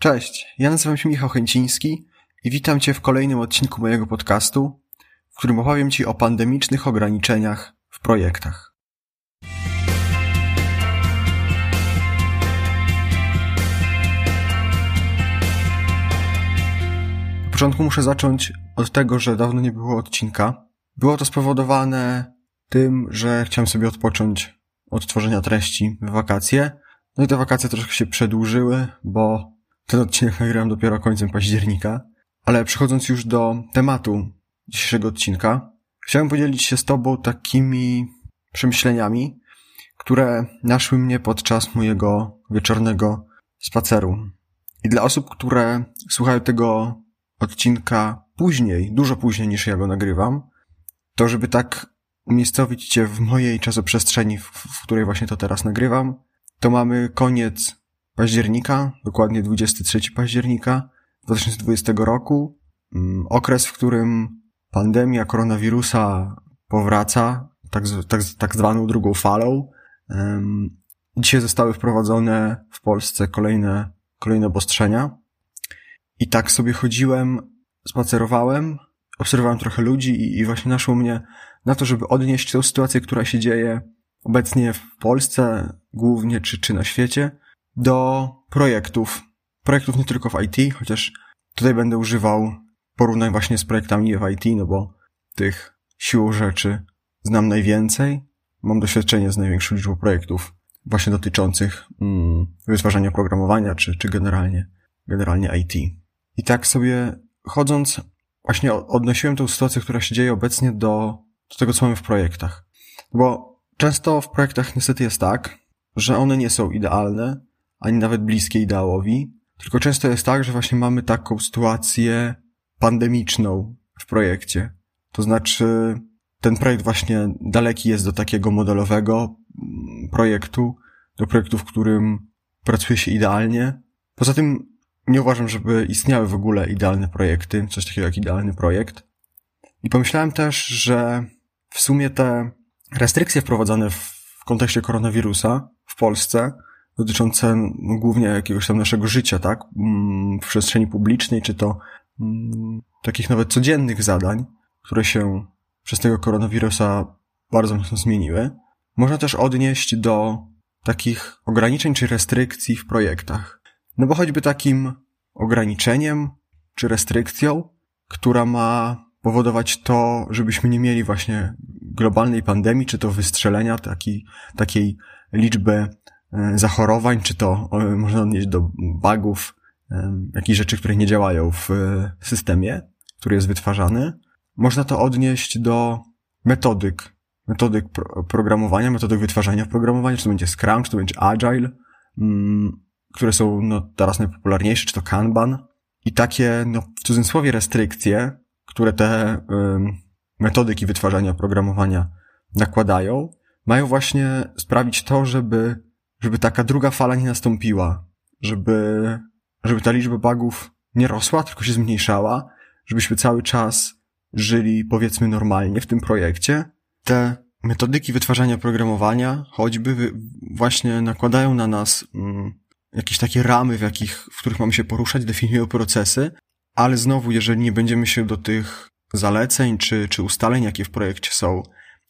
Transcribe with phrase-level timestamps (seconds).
[0.00, 2.06] Cześć, ja nazywam się Michał Chęciński
[2.44, 4.80] i witam Cię w kolejnym odcinku mojego podcastu,
[5.30, 8.74] w którym opowiem Ci o pandemicznych ograniczeniach w projektach.
[17.44, 20.66] Na początku muszę zacząć od tego, że dawno nie było odcinka.
[20.96, 22.32] Było to spowodowane
[22.68, 24.54] tym, że chciałem sobie odpocząć
[24.90, 26.70] od tworzenia treści w wakacje.
[27.16, 29.57] No i te wakacje troszkę się przedłużyły, bo
[29.88, 32.00] ten odcinek nagrałem dopiero końcem października.
[32.44, 34.32] Ale przechodząc już do tematu
[34.68, 35.70] dzisiejszego odcinka,
[36.06, 38.06] chciałem podzielić się z Tobą takimi
[38.52, 39.40] przemyśleniami,
[39.98, 43.26] które naszły mnie podczas mojego wieczornego
[43.58, 44.16] spaceru.
[44.84, 46.94] I dla osób, które słuchają tego
[47.40, 50.42] odcinka później, dużo później niż ja go nagrywam,
[51.14, 51.86] to żeby tak
[52.24, 56.14] umiejscowić Cię w mojej czasoprzestrzeni, w, w której właśnie to teraz nagrywam,
[56.60, 57.76] to mamy koniec
[58.18, 60.88] października, dokładnie 23 października
[61.26, 62.58] 2020 roku.
[62.94, 64.28] Mm, okres, w którym
[64.70, 66.36] pandemia koronawirusa
[66.68, 69.70] powraca, tak, tak, tak zwaną drugą falą.
[71.16, 75.18] Dzisiaj zostały wprowadzone w Polsce kolejne, kolejne obostrzenia.
[76.20, 77.38] I tak sobie chodziłem,
[77.88, 78.78] spacerowałem,
[79.18, 81.20] obserwowałem trochę ludzi i, i właśnie naszło mnie
[81.66, 83.80] na to, żeby odnieść tę sytuację, która się dzieje
[84.24, 87.38] obecnie w Polsce, głównie czy, czy na świecie,
[87.78, 89.22] do projektów.
[89.64, 91.12] Projektów nie tylko w IT, chociaż
[91.54, 92.52] tutaj będę używał
[92.96, 94.94] porównań właśnie z projektami w IT, no bo
[95.34, 96.84] tych sił rzeczy
[97.22, 98.22] znam najwięcej.
[98.62, 100.54] Mam doświadczenie z największą liczbą projektów
[100.86, 104.70] właśnie dotyczących mm, wytwarzania programowania, czy, czy generalnie,
[105.08, 105.74] generalnie IT.
[106.36, 108.00] I tak sobie chodząc,
[108.44, 111.18] właśnie odnosiłem tę sytuację, która się dzieje obecnie do,
[111.50, 112.66] do tego, co mamy w projektach.
[113.12, 115.58] Bo często w projektach niestety jest tak,
[115.96, 117.47] że one nie są idealne,
[117.80, 122.34] ani nawet bliskie ideałowi, tylko często jest tak, że właśnie mamy taką sytuację
[122.78, 124.72] pandemiczną w projekcie.
[125.12, 125.94] To znaczy,
[126.40, 130.76] ten projekt właśnie daleki jest do takiego modelowego mm, projektu,
[131.16, 132.18] do projektu, w którym
[132.64, 133.80] pracuje się idealnie.
[134.14, 134.66] Poza tym
[135.06, 139.02] nie uważam, żeby istniały w ogóle idealne projekty, coś takiego jak idealny projekt.
[139.82, 141.24] I pomyślałem też, że
[141.70, 142.50] w sumie te
[142.92, 146.52] restrykcje wprowadzone w kontekście koronawirusa w Polsce
[146.98, 149.60] dotyczące no, głównie jakiegoś tam naszego życia, tak?
[149.76, 151.78] Mm, w przestrzeni publicznej, czy to
[152.20, 154.44] mm, takich nawet codziennych zadań,
[154.82, 155.46] które się
[155.82, 157.16] przez tego koronawirusa
[157.52, 158.50] bardzo mocno zmieniły.
[158.96, 160.38] Można też odnieść do
[160.84, 163.60] takich ograniczeń czy restrykcji w projektach.
[163.98, 164.92] No bo choćby takim
[165.34, 166.30] ograniczeniem
[166.74, 167.68] czy restrykcją,
[168.08, 174.26] która ma powodować to, żebyśmy nie mieli właśnie globalnej pandemii, czy to wystrzelenia taki,
[174.56, 174.96] takiej
[175.32, 175.88] liczby
[176.54, 179.56] zachorowań, czy to e, można odnieść do bugów,
[179.90, 181.68] e, jakichś rzeczy, które nie działają w
[182.20, 182.82] systemie,
[183.20, 184.12] który jest wytwarzany.
[184.56, 186.02] Można to odnieść do
[186.44, 187.16] metodyk,
[187.46, 187.84] metodyk
[188.28, 191.70] programowania, metodyk wytwarzania programowania, czy to będzie Scrum, czy to będzie Agile,
[192.18, 192.80] mm,
[193.14, 195.58] które są no, teraz najpopularniejsze, czy to Kanban.
[196.04, 199.40] I takie, no, w cudzysłowie restrykcje, które te
[200.40, 202.08] metodyki wytwarzania oprogramowania
[202.54, 203.30] nakładają,
[203.66, 205.87] mają właśnie sprawić to, żeby
[206.20, 208.04] żeby taka druga fala nie nastąpiła,
[208.40, 209.18] żeby,
[209.64, 212.48] żeby ta liczba bugów nie rosła, tylko się zmniejszała,
[212.86, 213.94] żebyśmy cały czas
[214.32, 216.64] żyli powiedzmy normalnie w tym projekcie.
[217.04, 220.12] Te metodyki wytwarzania oprogramowania choćby
[220.50, 222.52] właśnie nakładają na nas mm,
[222.92, 226.30] jakieś takie ramy, w, jakich, w których mamy się poruszać, definiują procesy,
[226.74, 231.30] ale znowu, jeżeli nie będziemy się do tych zaleceń czy, czy ustaleń, jakie w projekcie
[231.30, 231.62] są,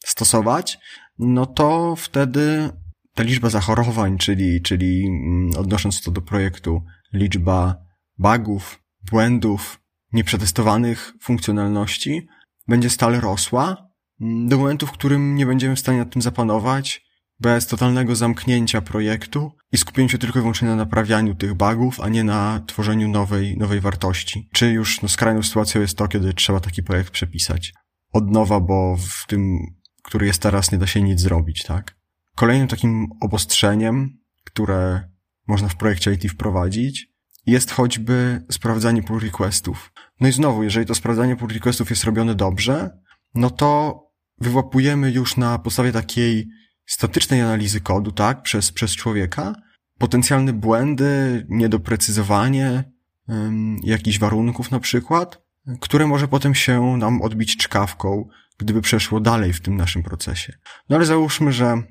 [0.05, 0.79] stosować,
[1.19, 2.69] no to wtedy
[3.15, 6.83] ta liczba zachorowań, czyli, czyli mm, odnosząc to do projektu,
[7.13, 7.75] liczba
[8.17, 9.79] bugów, błędów,
[10.13, 12.27] nieprzetestowanych funkcjonalności
[12.67, 13.89] będzie stale rosła
[14.21, 17.09] mm, do momentu, w którym nie będziemy w stanie nad tym zapanować,
[17.39, 22.09] bez totalnego zamknięcia projektu i skupienia się tylko i wyłącznie na naprawianiu tych bugów, a
[22.09, 24.49] nie na tworzeniu nowej, nowej wartości.
[24.53, 27.73] Czy już no, skrajną sytuacją jest to, kiedy trzeba taki projekt przepisać
[28.13, 29.57] od nowa, bo w tym,
[30.03, 31.98] który jest teraz, nie da się nic zrobić, tak?
[32.39, 35.09] Kolejnym takim obostrzeniem, które
[35.47, 37.07] można w projekcie IT wprowadzić,
[37.45, 39.91] jest choćby sprawdzanie pull requestów.
[40.19, 42.89] No i znowu, jeżeli to sprawdzanie pull requestów jest robione dobrze,
[43.35, 44.01] no to
[44.37, 46.47] wyłapujemy już na podstawie takiej
[46.85, 49.55] statycznej analizy kodu, tak, przez, przez człowieka,
[49.97, 52.83] potencjalne błędy, niedoprecyzowanie
[53.27, 55.41] um, jakichś warunków na przykład,
[55.79, 58.27] które może potem się nam odbić czkawką,
[58.57, 60.53] gdyby przeszło dalej w tym naszym procesie.
[60.89, 61.83] No ale załóżmy, że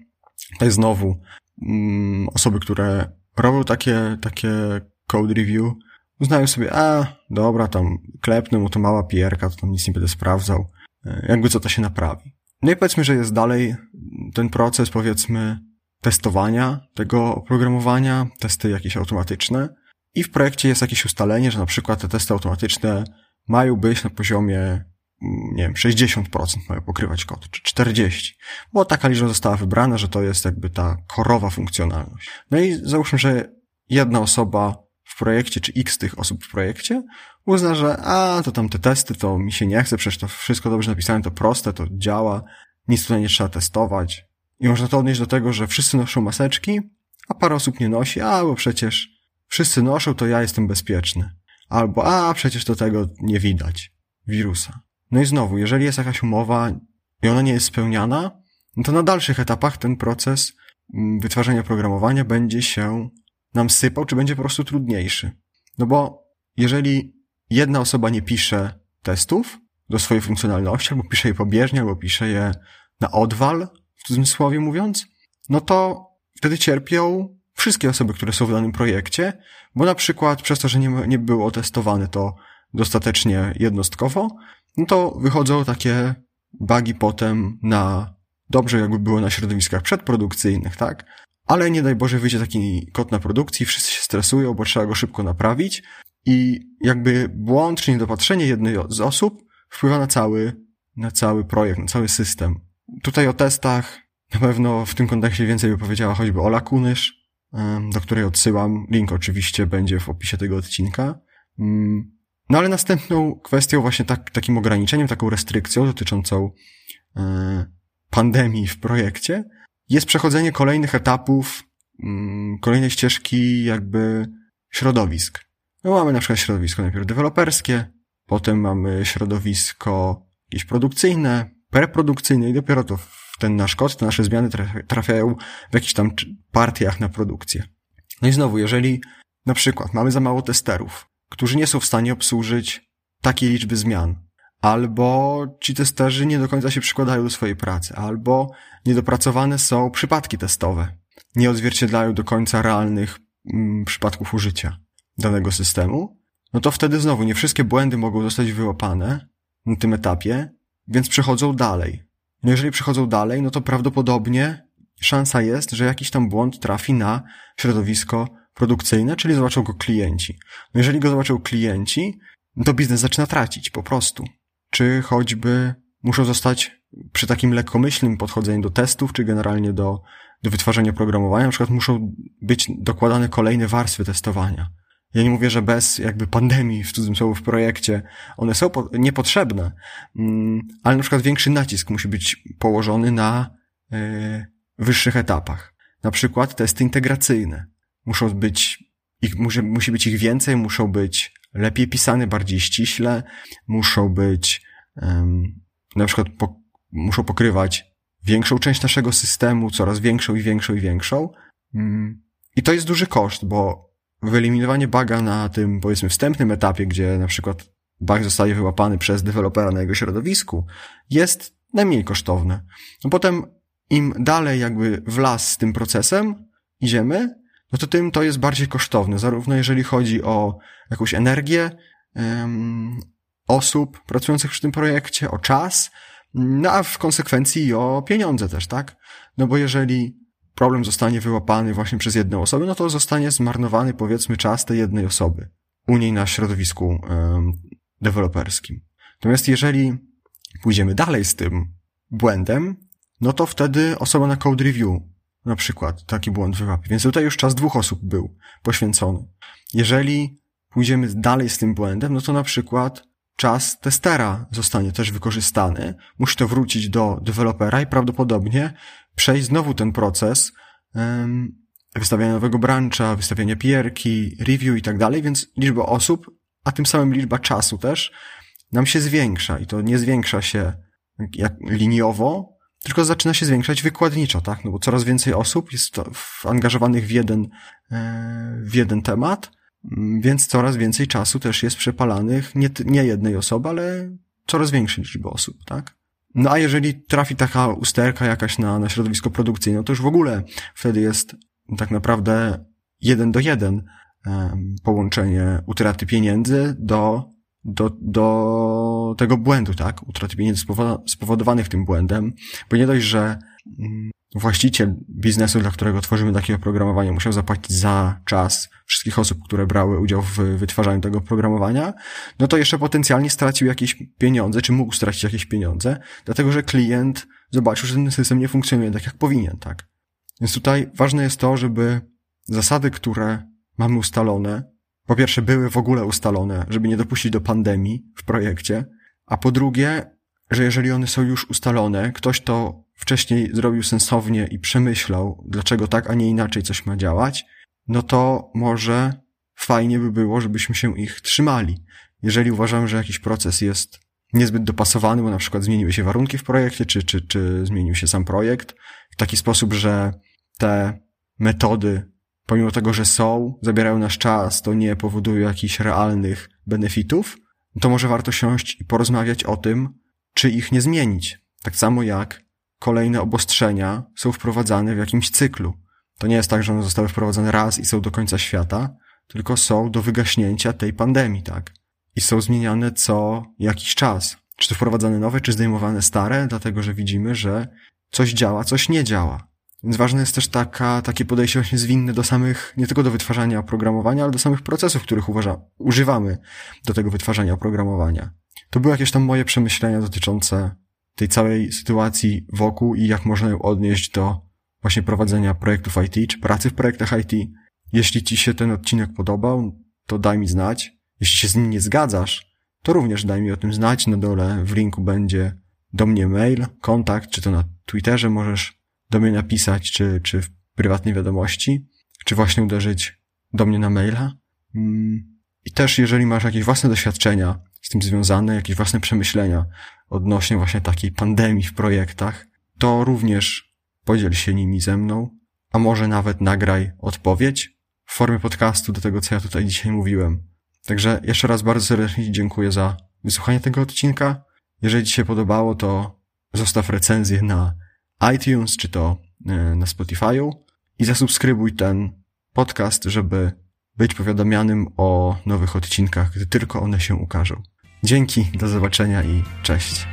[0.53, 1.21] Tutaj znowu
[1.63, 4.51] mm, osoby, które robią takie, takie
[5.07, 5.73] code review,
[6.21, 10.09] uznają sobie, a dobra, tam klepnę mu to mała pierka, to tam nic nie będę
[10.09, 10.71] sprawdzał,
[11.07, 12.33] e, jakby co to się naprawi.
[12.63, 13.77] No i powiedzmy, że jest dalej
[14.35, 15.59] ten proces, powiedzmy,
[16.01, 19.69] testowania tego oprogramowania, testy jakieś automatyczne.
[20.15, 23.05] I w projekcie jest jakieś ustalenie, że na przykład te testy automatyczne
[23.49, 24.85] mają być na poziomie,
[25.23, 26.25] nie wiem, 60%
[26.69, 28.33] mają pokrywać kod, czy 40%.
[28.73, 32.31] Bo taka liczba została wybrana, że to jest jakby ta korowa funkcjonalność.
[32.51, 33.53] No i załóżmy, że
[33.89, 37.03] jedna osoba w projekcie, czy x tych osób w projekcie
[37.47, 40.71] uzna, że a, to tam te testy, to mi się nie chce, przecież to wszystko
[40.71, 42.43] dobrze napisane, to proste, to działa,
[42.89, 44.25] nic tutaj nie trzeba testować.
[44.61, 46.81] I można to odnieść do tego, że wszyscy noszą maseczki,
[47.29, 49.09] a parę osób nie nosi, a, bo przecież
[49.47, 51.31] wszyscy noszą, to ja jestem bezpieczny.
[51.69, 53.93] Albo, a, przecież do tego nie widać
[54.27, 54.81] wirusa.
[55.11, 56.71] No i znowu, jeżeli jest jakaś umowa
[57.23, 58.43] i ona nie jest spełniana,
[58.77, 60.53] no to na dalszych etapach ten proces
[60.95, 63.09] mm, wytwarzania oprogramowania będzie się
[63.55, 65.33] nam sypał, czy będzie po prostu trudniejszy.
[65.79, 66.25] No bo
[66.57, 67.15] jeżeli
[67.51, 69.59] jedna osoba nie pisze testów
[69.89, 72.53] do swojej funkcjonalności, albo pisze je pobieżnie, albo pisze je
[73.01, 75.07] na odwal, w cudzysłowie mówiąc,
[75.49, 76.07] no to
[76.37, 79.33] wtedy cierpią wszystkie osoby, które są w danym projekcie,
[79.75, 82.35] bo na przykład przez to, że nie, nie było testowane to
[82.75, 84.37] dostatecznie jednostkowo,
[84.77, 86.15] no to wychodzą takie
[86.61, 88.15] bugi potem na
[88.51, 91.05] dobrze jakby było na środowiskach przedprodukcyjnych, tak?
[91.47, 94.95] Ale nie daj Boże wyjdzie taki kod na produkcji, wszyscy się stresują, bo trzeba go
[94.95, 95.83] szybko naprawić
[96.27, 100.57] i jakby błąd czy niedopatrzenie jednej z osób wpływa na cały,
[100.97, 102.61] na cały projekt, na cały system.
[103.03, 103.99] Tutaj o testach
[104.35, 107.29] na pewno w tym kontekście więcej by powiedziała choćby Ola Kunysz,
[107.93, 108.87] do której odsyłam.
[108.91, 111.19] Link oczywiście będzie w opisie tego odcinka.
[112.51, 116.51] No ale następną kwestią właśnie tak, takim ograniczeniem, taką restrykcją dotyczącą
[117.17, 117.67] e,
[118.11, 119.45] pandemii w projekcie
[119.89, 121.63] jest przechodzenie kolejnych etapów,
[122.05, 124.27] mm, kolejnej ścieżki jakby
[124.71, 125.45] środowisk.
[125.85, 127.93] No mamy na przykład środowisko najpierw deweloperskie,
[128.27, 130.23] potem mamy środowisko
[130.53, 132.99] jakieś produkcyjne, preprodukcyjne i dopiero to
[133.39, 134.49] ten nasz kod, te nasze zmiany
[134.89, 135.35] trafiają
[135.71, 136.11] w jakichś tam
[136.53, 137.63] partiach na produkcję.
[138.23, 139.01] No i znowu, jeżeli
[139.47, 142.91] na przykład mamy za mało testerów, którzy nie są w stanie obsłużyć
[143.23, 144.17] takiej liczby zmian,
[144.61, 148.51] albo ci testerzy nie do końca się przykładają do swojej pracy, albo
[148.87, 150.97] niedopracowane są przypadki testowe,
[151.37, 153.19] nie odzwierciedlają do końca realnych
[153.55, 154.79] mm, przypadków użycia
[155.19, 156.19] danego systemu,
[156.53, 159.29] no to wtedy znowu nie wszystkie błędy mogą zostać wyłapane
[159.67, 160.51] na tym etapie,
[160.89, 162.03] więc przechodzą dalej.
[162.43, 164.69] No jeżeli przechodzą dalej, no to prawdopodobnie
[165.01, 167.23] szansa jest, że jakiś tam błąd trafi na
[167.57, 168.29] środowisko
[168.59, 170.39] produkcyjne, czyli zobaczą go klienci.
[170.75, 172.19] No jeżeli go zobaczą klienci,
[172.65, 174.25] to biznes zaczyna tracić po prostu.
[174.71, 176.81] Czy choćby muszą zostać
[177.13, 180.03] przy takim lekkomyślnym podchodzeniu do testów, czy generalnie do,
[180.43, 182.13] do wytwarzania programowania, na przykład muszą
[182.43, 184.71] być dokładane kolejne warstwy testowania.
[185.15, 188.03] Ja nie mówię, że bez jakby pandemii w cudzysłowie w projekcie
[188.37, 189.73] one są niepotrzebne,
[190.17, 193.51] mm, ale na przykład większy nacisk musi być położony na
[193.93, 194.47] e,
[194.79, 195.75] wyższych etapach.
[196.03, 197.67] Na przykład testy integracyjne.
[198.09, 198.85] Muszą być,
[199.23, 203.23] ich, musi, musi być ich więcej, muszą być lepiej pisane, bardziej ściśle,
[203.67, 204.63] muszą być
[204.97, 205.61] um,
[205.97, 206.61] na przykład po,
[206.93, 207.85] muszą pokrywać
[208.25, 211.31] większą część naszego systemu, coraz większą i większą i większą.
[211.75, 212.23] Mm,
[212.57, 213.91] I to jest duży koszt, bo
[214.23, 219.71] wyeliminowanie baga na tym, powiedzmy, wstępnym etapie, gdzie na przykład bug zostaje wyłapany przez dewelopera
[219.71, 220.67] na jego środowisku,
[221.11, 222.65] jest najmniej kosztowne.
[223.05, 223.43] No potem
[223.91, 226.35] im dalej jakby w las z tym procesem
[226.81, 227.39] idziemy,
[227.73, 230.59] no to tym to jest bardziej kosztowne, zarówno jeżeli chodzi o
[230.91, 231.71] jakąś energię
[232.15, 233.01] um,
[233.49, 235.91] osób pracujących przy tym projekcie, o czas,
[236.35, 238.97] no a w konsekwencji o pieniądze też, tak?
[239.39, 240.19] No bo jeżeli
[240.55, 245.07] problem zostanie wyłapany właśnie przez jedną osobę, no to zostanie zmarnowany powiedzmy czas tej jednej
[245.07, 245.49] osoby
[245.89, 247.53] u niej na środowisku um,
[248.01, 248.81] deweloperskim.
[249.15, 249.99] Natomiast jeżeli
[250.63, 251.75] pójdziemy dalej z tym
[252.11, 252.77] błędem,
[253.21, 254.89] no to wtedy osoba na code review
[255.49, 256.89] na przykład taki błąd wyłapie.
[256.91, 259.29] Więc tutaj już czas dwóch osób był poświęcony.
[259.75, 263.05] Jeżeli pójdziemy dalej z tym błędem, no to na przykład
[263.37, 265.95] czas testera zostanie też wykorzystany.
[266.19, 268.75] Musi to wrócić do dewelopera i prawdopodobnie
[269.15, 270.53] przejść znowu ten proces
[270.95, 271.53] um,
[271.95, 276.27] wystawiania nowego brancha, wystawiania pierki, review i tak dalej, więc liczba osób,
[276.65, 278.13] a tym samym liczba czasu też
[278.73, 280.73] nam się zwiększa i to nie zwiększa się
[281.35, 284.65] jak liniowo, tylko zaczyna się zwiększać wykładniczo, tak?
[284.65, 285.97] No bo coraz więcej osób jest
[286.45, 287.49] angażowanych w jeden,
[287.93, 289.51] e, w jeden temat,
[289.93, 294.11] mm, więc coraz więcej czasu też jest przepalanych nie, nie jednej osoby, ale
[294.47, 295.99] coraz większej liczby osób, tak?
[296.35, 300.43] No a jeżeli trafi taka usterka jakaś na, na środowisko produkcyjne, to już w ogóle
[300.75, 301.37] wtedy jest
[301.79, 302.65] tak naprawdę
[303.01, 303.85] jeden do jeden
[304.83, 307.31] połączenie utraty pieniędzy do,
[307.65, 310.09] do, do tego błędu, tak?
[310.09, 310.65] Utraty pieniędzy
[311.07, 312.33] spowodowanych tym błędem,
[312.71, 313.39] bo nie dość, że
[313.79, 319.67] mm, właściciel biznesu, dla którego tworzymy takie oprogramowanie, musiał zapłacić za czas wszystkich osób, które
[319.67, 321.95] brały udział w wytwarzaniu tego oprogramowania,
[322.39, 327.27] no to jeszcze potencjalnie stracił jakieś pieniądze, czy mógł stracić jakieś pieniądze, dlatego że klient
[327.51, 329.89] zobaczył, że ten system nie funkcjonuje tak, jak powinien, tak?
[330.41, 332.01] Więc tutaj ważne jest to, żeby
[332.45, 333.43] zasady, które
[333.79, 334.78] mamy ustalone,
[335.09, 338.85] po pierwsze były w ogóle ustalone, żeby nie dopuścić do pandemii w projekcie,
[339.27, 340.11] a po drugie,
[340.51, 346.11] że jeżeli one są już ustalone, ktoś to wcześniej zrobił sensownie i przemyślał, dlaczego tak,
[346.11, 347.45] a nie inaczej coś ma działać,
[347.89, 349.13] no to może
[349.55, 351.85] fajnie by było, żebyśmy się ich trzymali.
[352.23, 354.01] Jeżeli uważamy, że jakiś proces jest
[354.33, 358.07] niezbyt dopasowany, bo na przykład zmieniły się warunki w projekcie, czy, czy, czy zmienił się
[358.07, 358.75] sam projekt
[359.11, 360.13] w taki sposób, że
[360.59, 360.99] te
[361.39, 362.13] metody,
[362.49, 367.37] pomimo tego, że są, zabierają nasz czas, to nie powodują jakichś realnych benefitów,
[367.81, 369.89] to może warto siąść i porozmawiać o tym,
[370.35, 371.39] czy ich nie zmienić.
[371.63, 372.43] Tak samo jak
[372.79, 375.75] kolejne obostrzenia są wprowadzane w jakimś cyklu.
[376.19, 379.57] To nie jest tak, że one zostały wprowadzone raz i są do końca świata, tylko
[379.57, 381.73] są do wygaśnięcia tej pandemii, tak?
[382.17, 384.37] I są zmieniane co jakiś czas.
[384.57, 387.69] Czy to wprowadzane nowe, czy zdejmowane stare, dlatego że widzimy, że
[388.11, 389.48] coś działa, coś nie działa.
[389.83, 393.59] Więc ważne jest też taka, takie podejście właśnie zwinne do samych, nie tylko do wytwarzania
[393.59, 396.39] oprogramowania, ale do samych procesów, których uważa, używamy
[396.87, 398.31] do tego wytwarzania oprogramowania.
[398.71, 400.77] To były jakieś tam moje przemyślenia dotyczące
[401.15, 404.41] tej całej sytuacji wokół i jak można ją odnieść do
[404.83, 407.51] właśnie prowadzenia projektów IT, czy pracy w projektach IT.
[407.93, 410.93] Jeśli Ci się ten odcinek podobał, to daj mi znać.
[411.21, 414.07] Jeśli się z nim nie zgadzasz, to również daj mi o tym znać.
[414.07, 415.53] Na dole w linku będzie
[415.93, 418.78] do mnie mail, kontakt, czy to na Twitterze możesz
[419.11, 421.87] do mnie napisać, czy, czy w prywatnej wiadomości,
[422.25, 423.19] czy właśnie uderzyć
[423.53, 424.33] do mnie na maila.
[424.75, 425.39] Mm.
[425.65, 429.67] I też jeżeli masz jakieś własne doświadczenia z tym związane, jakieś własne przemyślenia
[430.09, 432.47] odnośnie właśnie takiej pandemii w projektach,
[432.79, 433.75] to również
[434.05, 435.39] podziel się nimi ze mną,
[435.73, 440.49] a może nawet nagraj odpowiedź w formie podcastu do tego, co ja tutaj dzisiaj mówiłem.
[440.87, 444.43] Także jeszcze raz bardzo serdecznie dziękuję za wysłuchanie tego odcinka.
[444.83, 446.21] Jeżeli Ci się podobało, to
[446.55, 447.75] zostaw recenzję na
[448.35, 450.51] iTunes czy to e, na Spotify'u
[450.99, 452.11] i zasubskrybuj ten
[452.53, 453.53] podcast, żeby
[453.97, 457.63] być powiadamianym o nowych odcinkach, gdy tylko one się ukażą.
[458.03, 460.07] Dzięki, do zobaczenia i cześć.